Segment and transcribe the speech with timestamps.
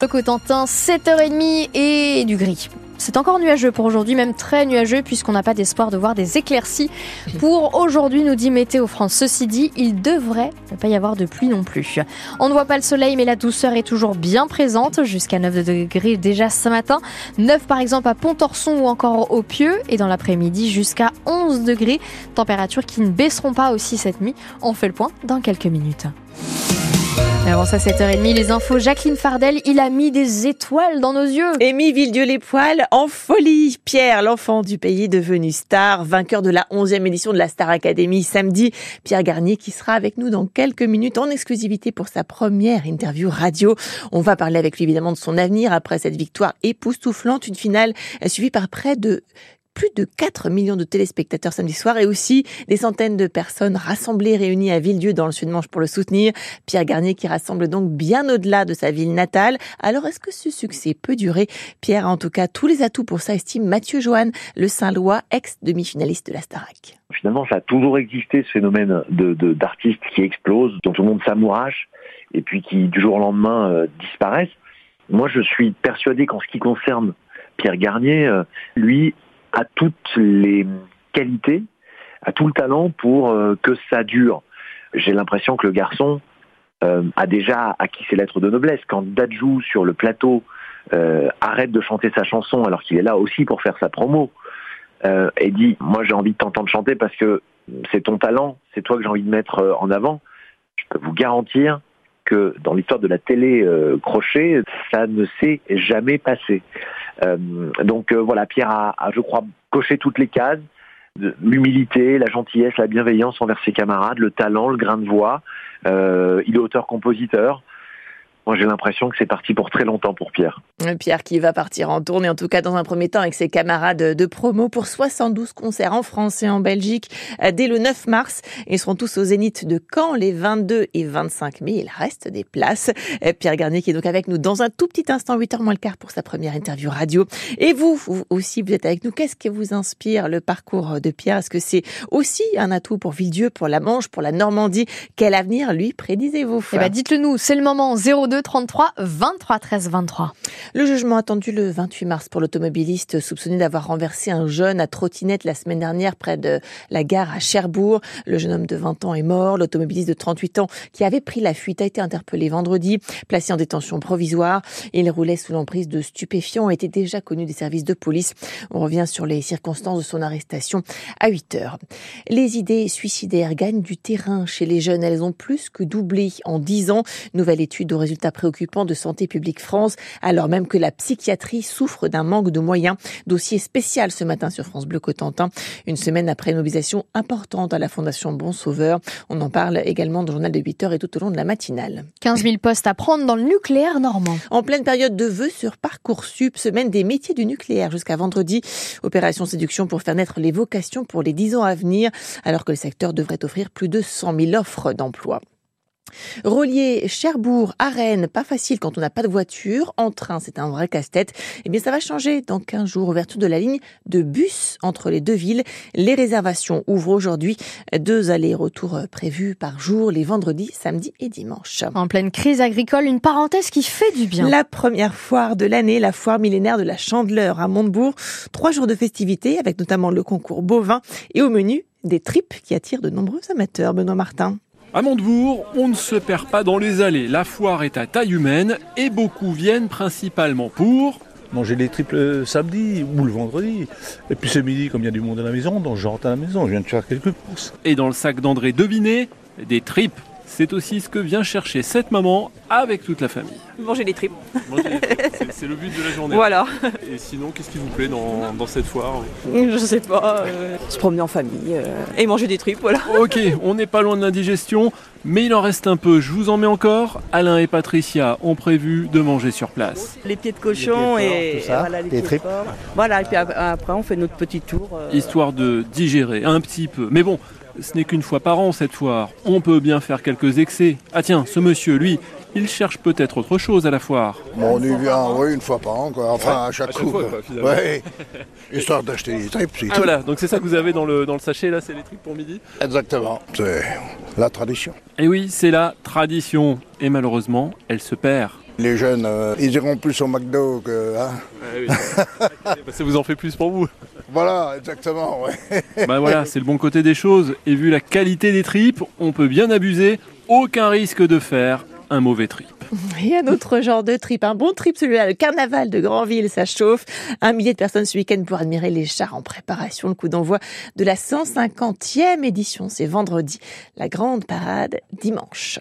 [0.00, 2.68] Le Cotentin, 7h30 et du gris.
[2.98, 6.38] C'est encore nuageux pour aujourd'hui, même très nuageux, puisqu'on n'a pas d'espoir de voir des
[6.38, 6.88] éclaircies
[7.40, 9.14] pour aujourd'hui, nous dit Météo France.
[9.14, 11.98] Ceci dit, il devrait ne pas y avoir de pluie non plus.
[12.38, 15.64] On ne voit pas le soleil, mais la douceur est toujours bien présente, jusqu'à 9
[15.64, 17.00] degrés déjà ce matin.
[17.38, 22.00] 9 par exemple à Pontorson ou encore au Pieux, et dans l'après-midi jusqu'à 11 degrés.
[22.36, 24.36] Températures qui ne baisseront pas aussi cette nuit.
[24.62, 26.06] On fait le point dans quelques minutes.
[27.50, 28.78] Avant ça, 7h30, les infos.
[28.78, 31.50] Jacqueline Fardel, il a mis des étoiles dans nos yeux.
[31.62, 33.78] Amy Villedieu-les-Poils en folie.
[33.86, 38.22] Pierre, l'enfant du pays devenu star, vainqueur de la 11e édition de la Star Academy
[38.22, 38.72] samedi.
[39.02, 43.30] Pierre Garnier qui sera avec nous dans quelques minutes en exclusivité pour sa première interview
[43.30, 43.74] radio.
[44.12, 47.94] On va parler avec lui évidemment de son avenir après cette victoire époustouflante, une finale
[48.26, 49.24] suivie par près de
[49.78, 54.36] plus de 4 millions de téléspectateurs samedi soir et aussi des centaines de personnes rassemblées,
[54.36, 56.32] réunies à Villedieu dans le Sud-Manche pour le soutenir.
[56.66, 59.56] Pierre Garnier qui rassemble donc bien au-delà de sa ville natale.
[59.80, 61.46] Alors est-ce que ce succès peut durer?
[61.80, 65.20] Pierre a en tout cas tous les atouts pour ça, estime Mathieu Joanne, le Saint-Lois,
[65.30, 66.98] ex-demi-finaliste de la Starac.
[67.12, 71.22] Finalement, ça a toujours existé ce phénomène de d'artistes qui explosent, dont tout le monde
[71.24, 71.88] s'amourache
[72.34, 74.48] et puis qui du jour au lendemain euh, disparaissent.
[75.08, 77.14] Moi, je suis persuadé qu'en ce qui concerne
[77.58, 78.42] Pierre Garnier, euh,
[78.74, 79.14] lui
[79.58, 80.66] a toutes les
[81.12, 81.64] qualités,
[82.22, 84.42] a tout le talent pour euh, que ça dure.
[84.94, 86.20] J'ai l'impression que le garçon
[86.84, 88.80] euh, a déjà acquis ses lettres de noblesse.
[88.86, 90.44] Quand Dadju sur le plateau
[90.92, 94.30] euh, arrête de chanter sa chanson alors qu'il est là aussi pour faire sa promo
[95.40, 97.40] et dit moi j'ai envie de t'entendre chanter parce que
[97.92, 100.20] c'est ton talent, c'est toi que j'ai envie de mettre en avant.
[100.74, 101.80] Je peux vous garantir
[102.24, 103.64] que dans l'histoire de la télé
[104.02, 106.62] crochet, ça ne s'est jamais passé.
[107.24, 110.60] Euh, donc euh, voilà, Pierre a, je crois, coché toutes les cases
[111.42, 115.42] l'humilité, la gentillesse, la bienveillance envers ses camarades, le talent, le grain de voix.
[115.86, 117.62] Euh, il est auteur-compositeur.
[118.48, 120.62] Moi, j'ai l'impression que c'est parti pour très longtemps pour Pierre.
[120.86, 123.34] Euh, Pierre qui va partir en tournée, en tout cas dans un premier temps avec
[123.34, 127.10] ses camarades de promo pour 72 concerts en France et en Belgique
[127.42, 128.40] euh, dès le 9 mars.
[128.66, 131.72] Ils seront tous au Zénith de Caen les 22 et 25 mai.
[131.72, 132.90] Il reste des places.
[133.22, 135.74] Euh, Pierre Garnier qui est donc avec nous dans un tout petit instant, 8h moins
[135.74, 137.26] le quart pour sa première interview radio.
[137.58, 139.10] Et vous, vous aussi, vous êtes avec nous.
[139.10, 141.36] Qu'est-ce qui vous inspire le parcours de Pierre?
[141.36, 144.86] Est-ce que c'est aussi un atout pour Villedieu, pour la Manche, pour la Normandie?
[145.16, 146.64] Quel avenir lui prédisez-vous?
[146.72, 147.36] Eh ben, dites-le nous.
[147.36, 150.32] C'est le moment 02 33 23 13 23.
[150.74, 155.44] Le jugement attendu le 28 mars pour l'automobiliste soupçonné d'avoir renversé un jeune à trottinette
[155.44, 156.60] la semaine dernière près de
[156.90, 158.00] la gare à Cherbourg.
[158.26, 159.58] Le jeune homme de 20 ans est mort.
[159.58, 162.98] L'automobiliste de 38 ans qui avait pris la fuite a été interpellé vendredi,
[163.28, 164.62] placé en détention provisoire.
[164.92, 168.34] Il roulait sous l'emprise de stupéfiants et était déjà connu des services de police.
[168.70, 170.82] On revient sur les circonstances de son arrestation
[171.20, 171.78] à 8 heures.
[172.28, 175.02] Les idées suicidaires gagnent du terrain chez les jeunes.
[175.02, 177.02] Elles ont plus que doublé en 10 ans.
[177.34, 182.08] Nouvelle étude aux résultats préoccupants de Santé publique France, alors même que la psychiatrie souffre
[182.08, 182.96] d'un manque de moyens.
[183.26, 185.50] Dossier spécial ce matin sur France Bleu Cotentin,
[185.86, 189.00] une semaine après une mobilisation importante à la Fondation Bon Sauveur.
[189.28, 191.36] On en parle également dans le journal de 8 heures et tout au long de
[191.36, 192.04] la matinale.
[192.20, 194.38] 15 000 postes à prendre dans le nucléaire normand.
[194.50, 198.60] En pleine période de vœux sur Parcoursup, semaine des métiers du nucléaire jusqu'à vendredi.
[199.02, 202.10] Opération séduction pour faire naître les vocations pour les 10 ans à venir,
[202.44, 205.40] alors que le secteur devrait offrir plus de 100 000 offres d'emploi.
[206.44, 209.92] Relier Cherbourg à Rennes, pas facile quand on n'a pas de voiture.
[209.96, 211.32] En train, c'est un vrai casse-tête.
[211.64, 213.08] Eh bien, ça va changer dans 15 jours.
[213.08, 215.62] Ouverture de la ligne de bus entre les deux villes.
[215.94, 217.56] Les réservations ouvrent aujourd'hui.
[217.98, 221.84] Deux allers-retours prévus par jour, les vendredis, samedis et dimanches.
[221.94, 224.48] En pleine crise agricole, une parenthèse qui fait du bien.
[224.48, 228.14] La première foire de l'année, la foire millénaire de la Chandeleur à Montebourg.
[228.52, 231.00] Trois jours de festivités avec notamment le concours bovin
[231.34, 233.94] et au menu des tripes qui attirent de nombreux amateurs.
[233.94, 234.58] Benoît Martin.
[234.94, 237.28] À Montebourg, on ne se perd pas dans les allées.
[237.28, 241.20] La foire est à taille humaine et beaucoup viennent principalement pour
[241.52, 243.86] manger des triples samedi ou le vendredi.
[244.30, 246.08] Et puis ce midi, comme il y a du monde à la maison, donc je
[246.08, 247.74] rentre à la maison, je viens de faire quelques courses.
[247.84, 249.28] Et dans le sac d'André Deviné,
[249.68, 250.18] des tripes.
[250.46, 253.52] C'est aussi ce que vient chercher cette maman avec toute la famille.
[253.78, 254.32] Manger des tripes.
[255.58, 256.36] C'est le but de la journée.
[256.36, 256.66] Voilà.
[257.12, 260.44] Et sinon, qu'est-ce qui vous plaît dans, cette foire Je sais pas.
[260.46, 263.00] Euh, se promener en famille euh, et manger des tripes, voilà.
[263.18, 264.92] Ok, on n'est pas loin de l'indigestion,
[265.24, 266.20] mais il en reste un peu.
[266.20, 267.20] Je vous en mets encore.
[267.32, 270.16] Alain et Patricia ont prévu de manger sur place.
[270.24, 272.42] Les pieds de cochon et, voilà, les, tripes.
[272.94, 274.90] Voilà, et puis après, on fait notre petit tour.
[274.92, 275.10] Euh.
[275.12, 277.08] Histoire de digérer un petit peu.
[277.10, 277.40] Mais bon,
[277.80, 279.30] ce n'est qu'une fois par an cette foire.
[279.44, 280.96] On peut bien faire quelques excès.
[281.12, 282.18] Ah tiens, ce monsieur, lui,
[282.54, 284.38] il cherche peut-être autre chose à la foire.
[284.56, 286.32] Bon, on y vient, oui, une fois par an, quoi.
[286.32, 287.14] Enfin, à chaque, coup.
[288.72, 291.34] Histoire d'acheter des tripes, ah, voilà, donc c'est ça que vous avez dans le, dans
[291.34, 292.60] le sachet, là, c'est les tripes pour midi?
[292.80, 293.40] Exactement.
[293.54, 293.82] C'est
[294.36, 294.94] la tradition.
[295.18, 296.78] Et oui, c'est la tradition.
[297.00, 298.52] Et malheureusement, elle se perd.
[298.78, 301.16] Les jeunes, euh, ils iront plus au McDo que...
[301.18, 301.30] Hein
[302.64, 303.88] bah, ça vous en fait plus pour vous.
[304.30, 305.42] Voilà, exactement.
[305.42, 305.82] Ouais.
[306.06, 307.54] Bah voilà, c'est le bon côté des choses.
[307.66, 310.20] Et vu la qualité des tripes, on peut bien abuser.
[310.48, 312.68] Aucun risque de faire un mauvais trip.
[313.22, 316.64] Et un autre genre de trip, un bon trip, celui-là, le carnaval de Grandville, ça
[316.64, 317.04] chauffe.
[317.40, 320.08] Un millier de personnes ce week-end pour admirer les chars en préparation.
[320.08, 320.58] Le coup d'envoi
[320.96, 323.58] de la 150e édition, c'est vendredi.
[323.96, 325.80] La grande parade dimanche.